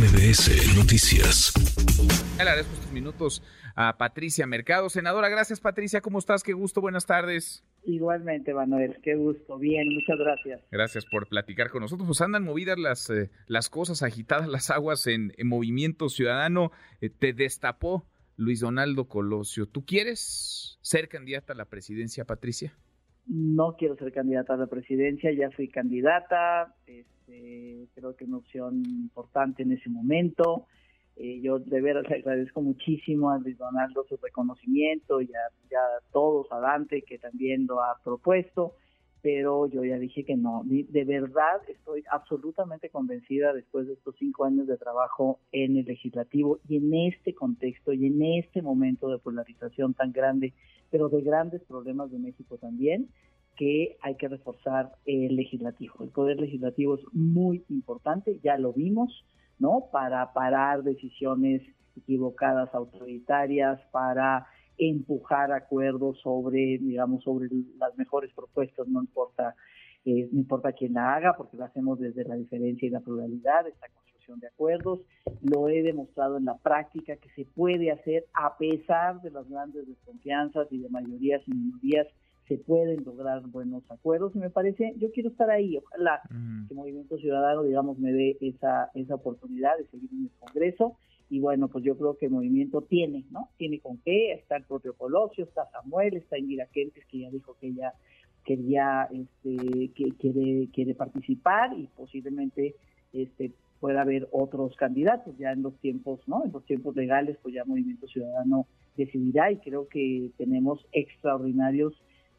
[0.00, 1.52] MBS Noticias.
[2.38, 3.42] Le agradezco estos minutos
[3.76, 4.88] a Patricia Mercado.
[4.88, 6.42] Senadora, gracias Patricia, ¿cómo estás?
[6.42, 7.62] Qué gusto, buenas tardes.
[7.84, 9.58] Igualmente, Manuel, qué gusto.
[9.58, 10.62] Bien, muchas gracias.
[10.70, 12.06] Gracias por platicar con nosotros.
[12.06, 16.72] Pues andan movidas las, eh, las cosas, agitadas las aguas en, Movimiento Ciudadano.
[17.02, 18.06] Eh, te destapó
[18.36, 19.66] Luis Donaldo Colosio.
[19.66, 22.74] ¿Tú quieres ser candidata a la presidencia, Patricia?
[23.32, 28.38] No quiero ser candidata a la presidencia, ya fui candidata, este, creo que es una
[28.38, 30.66] opción importante en ese momento.
[31.14, 36.84] Eh, yo de veras agradezco muchísimo a Luis Donaldo su reconocimiento y a, todos, a
[37.06, 38.74] que también lo ha propuesto,
[39.22, 40.62] pero yo ya dije que no.
[40.64, 46.58] De verdad estoy absolutamente convencida después de estos cinco años de trabajo en el legislativo
[46.68, 50.54] y en este contexto y en este momento de polarización tan grande
[50.90, 53.08] pero de grandes problemas de México también,
[53.56, 55.94] que hay que reforzar el legislativo.
[56.00, 59.24] El poder legislativo es muy importante, ya lo vimos,
[59.58, 59.88] ¿no?
[59.92, 61.62] Para parar decisiones
[61.96, 64.46] equivocadas autoritarias, para
[64.80, 69.54] empujar acuerdos sobre, digamos, sobre las mejores propuestas, no importa,
[70.04, 73.68] eh, no importa quién la haga, porque lo hacemos desde la diferencia y la pluralidad,
[73.68, 73.86] esta
[74.38, 75.00] de acuerdos,
[75.42, 79.86] lo he demostrado en la práctica que se puede hacer a pesar de las grandes
[79.86, 82.06] desconfianzas y de mayorías y minorías,
[82.46, 84.34] se pueden lograr buenos acuerdos.
[84.34, 86.20] Y me parece, yo quiero estar ahí, ojalá
[86.68, 90.96] que Movimiento Ciudadano, digamos, me dé esa, esa oportunidad de seguir en el Congreso
[91.30, 93.50] y bueno, pues yo creo que el movimiento tiene, ¿no?
[93.56, 97.56] Tiene con qué, está el propio Colosio, está Samuel, está Indira Kentes, que ya dijo
[97.60, 97.94] que ella
[98.44, 102.74] quería, este, que quiere, quiere participar y posiblemente
[103.12, 106.44] este, pueda haber otros candidatos ya en los tiempos, ¿no?
[106.44, 111.94] En los tiempos legales, pues ya Movimiento Ciudadano decidirá y creo que tenemos extraordinarios,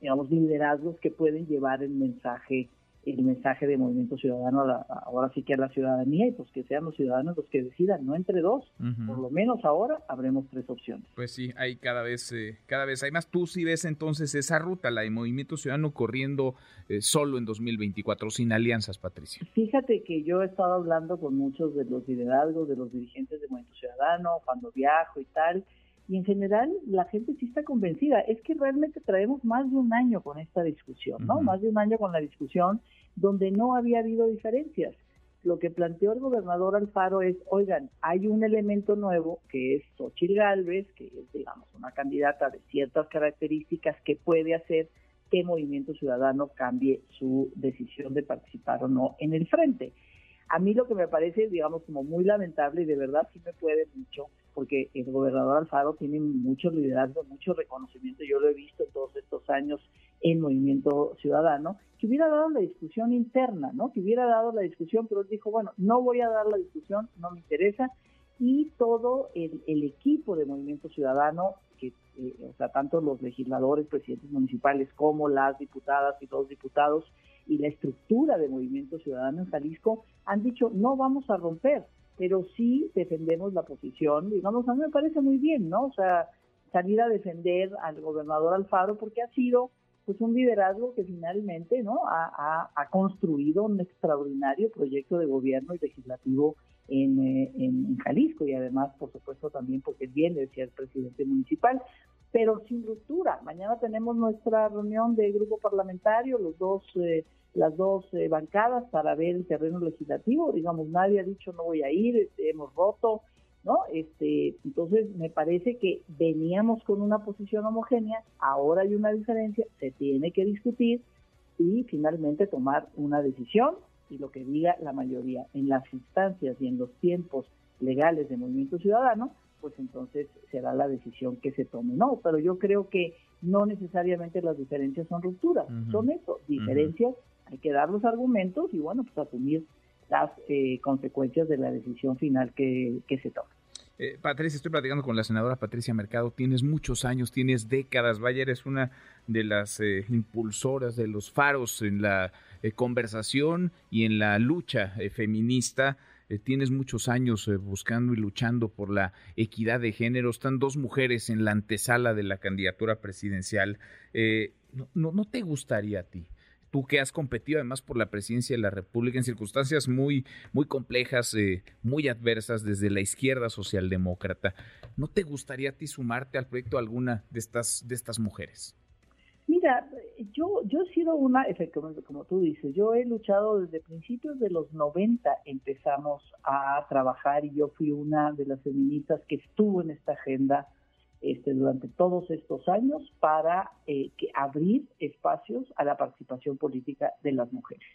[0.00, 2.68] digamos, liderazgos que pueden llevar el mensaje
[3.12, 6.84] el mensaje de Movimiento Ciudadano ahora sí que a la ciudadanía y pues que sean
[6.84, 8.64] los ciudadanos los que decidan, no entre dos.
[9.06, 11.06] Por lo menos ahora habremos tres opciones.
[11.14, 13.28] Pues sí, hay cada vez, eh, cada vez hay más.
[13.28, 16.56] Tú sí ves entonces esa ruta, la de Movimiento Ciudadano corriendo
[16.88, 19.46] eh, solo en 2024, sin alianzas, Patricia.
[19.54, 23.46] Fíjate que yo he estado hablando con muchos de los liderazgos, de los dirigentes de
[23.48, 25.64] Movimiento Ciudadano, cuando viajo y tal,
[26.08, 28.20] y en general la gente sí está convencida.
[28.20, 31.40] Es que realmente traemos más de un año con esta discusión, ¿no?
[31.42, 32.80] Más de un año con la discusión
[33.16, 34.94] donde no había habido diferencias.
[35.42, 40.34] Lo que planteó el gobernador Alfaro es, oigan, hay un elemento nuevo que es Xochitl
[40.34, 44.88] Galvez, que es, digamos, una candidata de ciertas características que puede hacer
[45.30, 49.92] que Movimiento Ciudadano cambie su decisión de participar o no en el frente.
[50.48, 53.52] A mí lo que me parece, digamos, como muy lamentable y de verdad sí me
[53.52, 58.84] puede mucho, porque el gobernador Alfaro tiene mucho liderazgo, mucho reconocimiento, yo lo he visto
[58.84, 59.80] en todos estos años
[60.20, 63.92] en Movimiento Ciudadano, que hubiera dado la discusión interna, ¿no?
[63.92, 67.08] Que hubiera dado la discusión, pero él dijo, bueno, no voy a dar la discusión,
[67.18, 67.90] no me interesa,
[68.38, 74.30] y todo el, equipo de Movimiento Ciudadano, que, eh, o sea, tanto los legisladores, presidentes
[74.30, 77.04] municipales, como las diputadas y los diputados,
[77.46, 81.84] y la estructura de Movimiento Ciudadano en Jalisco han dicho no vamos a romper,
[82.18, 85.86] pero sí defendemos la posición, digamos, a mí me parece muy bien, ¿no?
[85.86, 86.28] O sea,
[86.72, 89.70] salir a defender al gobernador Alfaro porque ha sido
[90.06, 96.56] pues un liderazgo que finalmente no ha, construido un extraordinario proyecto de gobierno y legislativo
[96.88, 101.82] en, eh, Jalisco y además por supuesto también porque viene decía el presidente municipal
[102.30, 107.24] pero sin ruptura mañana tenemos nuestra reunión de grupo parlamentario los dos eh,
[107.56, 110.52] las dos eh, bancadas para ver el terreno legislativo.
[110.52, 113.22] Digamos, nadie ha dicho no voy a ir, hemos roto,
[113.66, 113.80] ¿no?
[113.92, 119.90] Este, entonces me parece que veníamos con una posición homogénea, ahora hay una diferencia, se
[119.90, 121.02] tiene que discutir
[121.58, 123.74] y finalmente tomar una decisión
[124.08, 127.46] y lo que diga la mayoría en las instancias y en los tiempos
[127.80, 132.20] legales de Movimiento Ciudadano, pues entonces será la decisión que se tome, ¿no?
[132.22, 137.14] Pero yo creo que no necesariamente las diferencias son rupturas, son eso, diferencias
[137.46, 139.64] hay que dar los argumentos y bueno, pues asumir
[140.08, 143.48] las eh, consecuencias de la decisión final que, se toma.
[143.98, 146.30] Eh, Patricia, estoy platicando con la senadora Patricia Mercado.
[146.30, 148.18] Tienes muchos años, tienes décadas.
[148.18, 148.90] Vaya, eres una
[149.26, 152.32] de las eh, impulsoras de los faros en la
[152.74, 155.96] conversación y en la lucha feminista.
[156.42, 160.30] tienes muchos años buscando y luchando por la equidad de género.
[160.30, 163.78] Están dos mujeres en la antesala de la candidatura presidencial.
[164.94, 166.26] no te gustaría a ti
[166.76, 170.66] tú que has competido además por la presidencia de la República en circunstancias muy, muy
[170.66, 174.52] complejas, eh, muy adversas desde la izquierda socialdemócrata,
[174.94, 178.76] ¿no te gustaría a ti sumarte al proyecto alguna de estas, de estas mujeres?
[179.46, 179.88] Mira,
[180.34, 184.50] yo, yo he sido una, efectivamente, como tú dices, yo he luchado desde principios de
[184.50, 189.92] los 90, empezamos a trabajar y yo fui una de las feministas que estuvo en
[189.92, 190.68] esta agenda
[191.20, 197.32] este, durante todos estos años para eh, que abrir espacios a la participación política de
[197.32, 197.86] las mujeres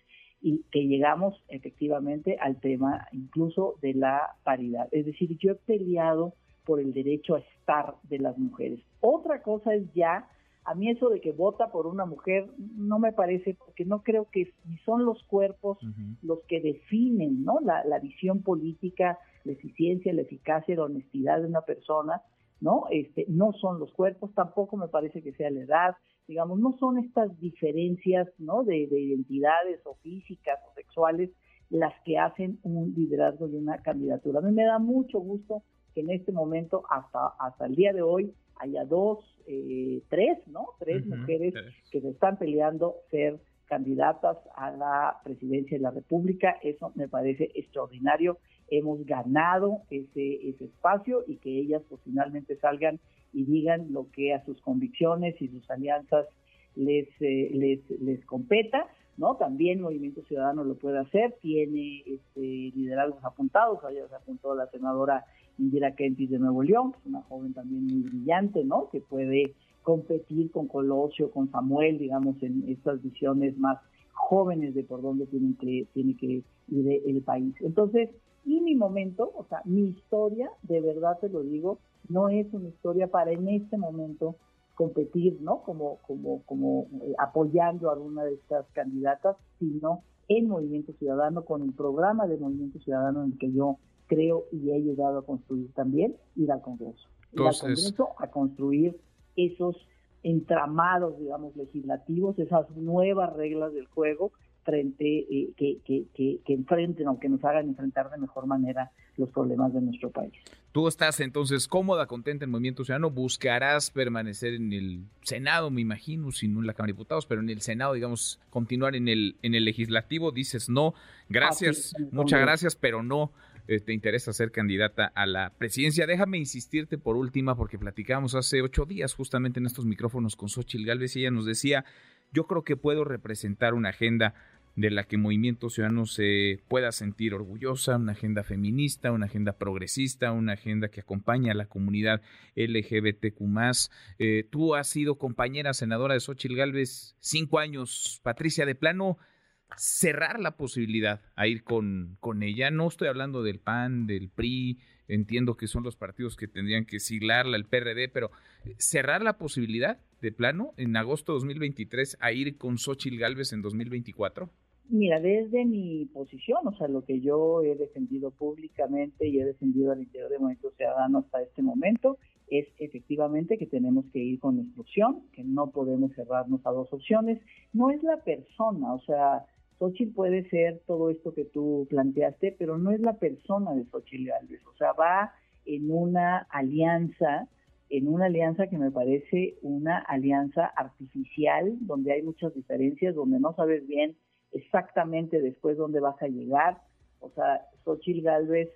[0.42, 4.88] y que llegamos efectivamente al tema incluso de la paridad.
[4.92, 6.34] Es decir, yo he peleado
[6.66, 8.80] por el derecho a estar de las mujeres.
[9.02, 10.28] Otra cosa es ya
[10.64, 14.28] a mí eso de que vota por una mujer no me parece, porque no creo
[14.32, 15.80] que ni son los cuerpos
[16.22, 17.60] los que definen ¿no?
[17.62, 22.22] La, la, visión política, la eficiencia, la eficacia, la honestidad de una persona,
[22.62, 22.86] ¿no?
[22.92, 25.96] Este, no son los cuerpos, tampoco me parece que sea la edad,
[26.28, 28.64] digamos, no son estas diferencias ¿no?
[28.64, 31.32] de, de identidades o físicas o sexuales
[31.70, 34.40] las que hacen un liderazgo y una candidatura.
[34.40, 35.64] A mí me da mucho gusto
[35.94, 40.68] que en este momento, hasta, hasta el día de hoy, haya dos, eh, tres, ¿no?
[40.80, 41.54] Tres mujeres
[41.92, 43.40] que se están peleando ser
[43.72, 46.58] candidatas a la presidencia de la República.
[46.62, 48.38] Eso me parece extraordinario.
[48.68, 53.00] Hemos ganado ese, ese espacio y que ellas pues finalmente salgan
[53.32, 56.26] y digan lo que a sus convicciones y sus alianzas
[56.76, 58.88] les, eh, les, les competa.
[59.16, 59.38] ¿no?
[59.38, 62.42] También Movimiento Ciudadano lo puede hacer, tiene este,
[62.76, 65.24] liderazgos apuntados, ayer se apuntó la senadora
[65.58, 68.90] Indira Kentis de Nuevo León, que es una joven también muy brillante, ¿no?
[68.90, 73.80] Que puede competir con Colosio, con Samuel, digamos, en estas visiones más
[74.14, 77.56] jóvenes de por dónde tienen que, tiene que ir el país.
[77.62, 78.10] Entonces,
[78.46, 81.80] y mi momento, o sea, mi historia, de verdad te lo digo,
[82.10, 84.36] no es una historia para en este momento
[84.76, 85.62] competir, ¿no?
[85.62, 91.62] Como, como, como eh, apoyando a alguna de estas candidatas, sino en Movimiento Ciudadano, con
[91.62, 95.72] el programa de Movimiento Ciudadano en el que yo creo y he ayudado a construir
[95.74, 97.08] también, ir al Congreso.
[97.34, 98.98] Ir al Congreso a construir
[99.36, 99.76] esos
[100.24, 104.32] entramados, digamos, legislativos, esas nuevas reglas del juego
[104.64, 109.30] frente eh, que, que, que, enfrenten o que nos hagan enfrentar de mejor manera los
[109.30, 110.34] problemas de nuestro país.
[110.72, 116.32] Tú estás entonces cómoda, contenta en Movimiento Ciudadano, buscarás permanecer en el Senado, me imagino,
[116.32, 119.36] si no en la Cámara de Diputados, pero en el Senado, digamos, continuar en el,
[119.42, 120.94] en el legislativo, dices no,
[121.28, 123.32] gracias, muchas gracias, pero no
[123.68, 126.08] te interesa ser candidata a la presidencia.
[126.08, 130.86] Déjame insistirte por última, porque platicamos hace ocho días justamente en estos micrófonos con Xochitl
[130.86, 131.86] Galvez y ella nos decía,
[132.32, 134.34] yo creo que puedo representar una agenda
[134.76, 140.32] de la que Movimiento Ciudadano se pueda sentir orgullosa, una agenda feminista, una agenda progresista,
[140.32, 142.22] una agenda que acompaña a la comunidad
[142.56, 143.42] LGBTQ+.
[144.20, 149.18] Eh, tú has sido compañera senadora de Xochitl Galvez cinco años, Patricia, de plano,
[149.78, 152.72] cerrar la posibilidad a ir con, con ella.
[152.72, 157.00] No estoy hablando del PAN, del PRI, entiendo que son los partidos que tendrían que
[157.00, 158.32] siglarla, el PRD, pero
[158.66, 163.54] eh, cerrar la posibilidad de plano en agosto de 2023 a ir con Xochitl Galvez
[163.54, 164.50] en 2024.
[164.90, 169.94] Mira, desde mi posición, o sea, lo que yo he defendido públicamente y he defendido
[169.94, 172.18] al interior de Movimiento Ciudadano hasta este momento
[172.48, 177.40] es efectivamente que tenemos que ir con instrucción, que no podemos cerrarnos a dos opciones.
[177.72, 179.46] No es la persona, o sea,
[179.82, 184.28] Xochitl puede ser todo esto que tú planteaste, pero no es la persona de Xochitl
[184.28, 184.62] Galvez.
[184.68, 185.34] O sea, va
[185.66, 187.48] en una alianza,
[187.90, 193.56] en una alianza que me parece una alianza artificial, donde hay muchas diferencias, donde no
[193.56, 194.16] sabes bien
[194.52, 196.78] exactamente después dónde vas a llegar.
[197.20, 198.70] O sea, Xochitl Galvez,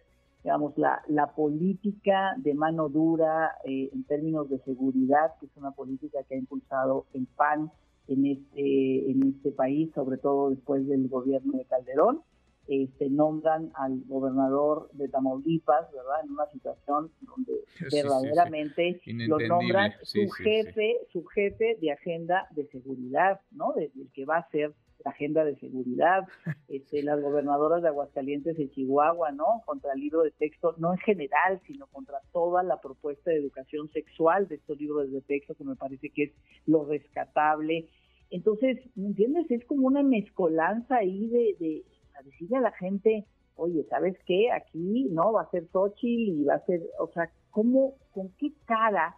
[0.43, 5.69] digamos, la, la política de mano dura eh, en términos de seguridad, que es una
[5.69, 7.69] política que ha impulsado el PAN,
[8.07, 12.21] en este, en este país, sobre todo después del gobierno de Calderón.
[12.67, 16.23] Este, nombran al gobernador de Tamaulipas, ¿verdad?
[16.23, 23.39] En una situación donde verdaderamente lo nombran su jefe, su jefe de agenda de seguridad,
[23.51, 23.73] ¿no?
[23.73, 26.27] Del que va a ser la agenda de seguridad,
[26.67, 29.63] este, las gobernadoras de Aguascalientes y Chihuahua, ¿no?
[29.65, 33.89] Contra el libro de texto, no en general, sino contra toda la propuesta de educación
[33.91, 36.31] sexual de estos libros de texto, que me parece que es
[36.65, 37.87] lo rescatable.
[38.29, 39.49] Entonces, ¿me entiendes?
[39.51, 41.83] Es como una mezcolanza ahí de, de
[42.23, 43.25] decirle a la gente,
[43.55, 44.51] oye, ¿sabes qué?
[44.51, 45.33] Aquí, ¿no?
[45.33, 49.15] Va a ser Xochitl y va a ser, o sea, ¿cómo, con qué cara,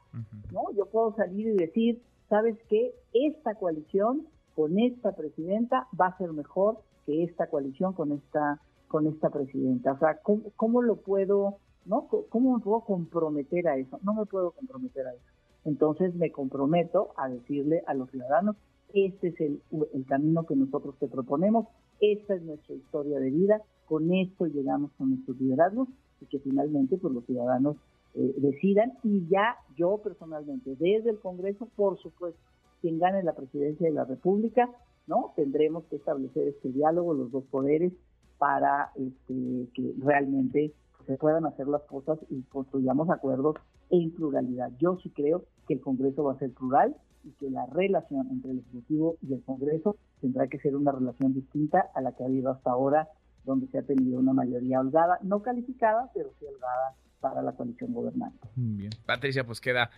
[0.51, 0.71] ¿no?
[0.75, 2.93] Yo puedo salir y decir, ¿sabes qué?
[3.13, 4.27] Esta coalición
[4.57, 9.91] con esta presidenta va a ser mejor que esta coalición con esta con esta presidenta.
[9.91, 10.19] O sea,
[10.55, 12.07] ¿cómo, lo puedo, no?
[12.29, 13.99] ¿Cómo me puedo comprometer a eso?
[14.01, 15.25] No me puedo comprometer a eso.
[15.63, 18.55] Entonces me comprometo a decirle a los ciudadanos,
[18.95, 19.61] este es el,
[19.93, 21.67] el camino que nosotros te proponemos,
[21.99, 25.87] esta es nuestra historia de vida, con esto llegamos con nuestros liderazgos
[26.19, 27.75] y que finalmente pues los ciudadanos
[28.15, 32.39] eh, decidan y ya yo personalmente desde el Congreso, por supuesto,
[32.81, 34.69] quien gane la presidencia de la República,
[35.07, 35.33] ¿no?
[35.35, 37.93] Tendremos que establecer este diálogo, los dos poderes,
[38.37, 40.73] para este, que realmente
[41.05, 43.55] se puedan hacer las cosas y construyamos acuerdos
[43.89, 44.71] en pluralidad.
[44.79, 48.51] Yo sí creo que el Congreso va a ser plural y que la relación entre
[48.51, 52.27] el Ejecutivo y el Congreso tendrá que ser una relación distinta a la que ha
[52.27, 53.09] habido hasta ahora,
[53.45, 57.93] donde se ha tenido una mayoría holgada, no calificada, pero sí holgada para la coalición
[57.93, 58.47] gobernante.
[58.55, 58.91] Bien.
[59.05, 59.89] Patricia, pues queda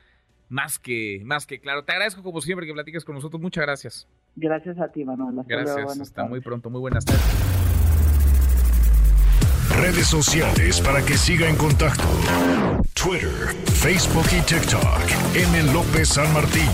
[0.49, 1.85] más que, más que claro.
[1.85, 3.41] Te agradezco como siempre que platiques con nosotros.
[3.41, 4.07] Muchas gracias.
[4.35, 5.45] Gracias a ti, Manuel.
[5.47, 5.99] gracias.
[5.99, 6.69] Hasta muy pronto.
[6.69, 7.59] Muy buenas tardes
[9.79, 12.03] redes sociales para que siga en contacto:
[12.93, 15.35] Twitter, Facebook y TikTok.
[15.35, 15.73] M.
[15.73, 16.67] López San Martín.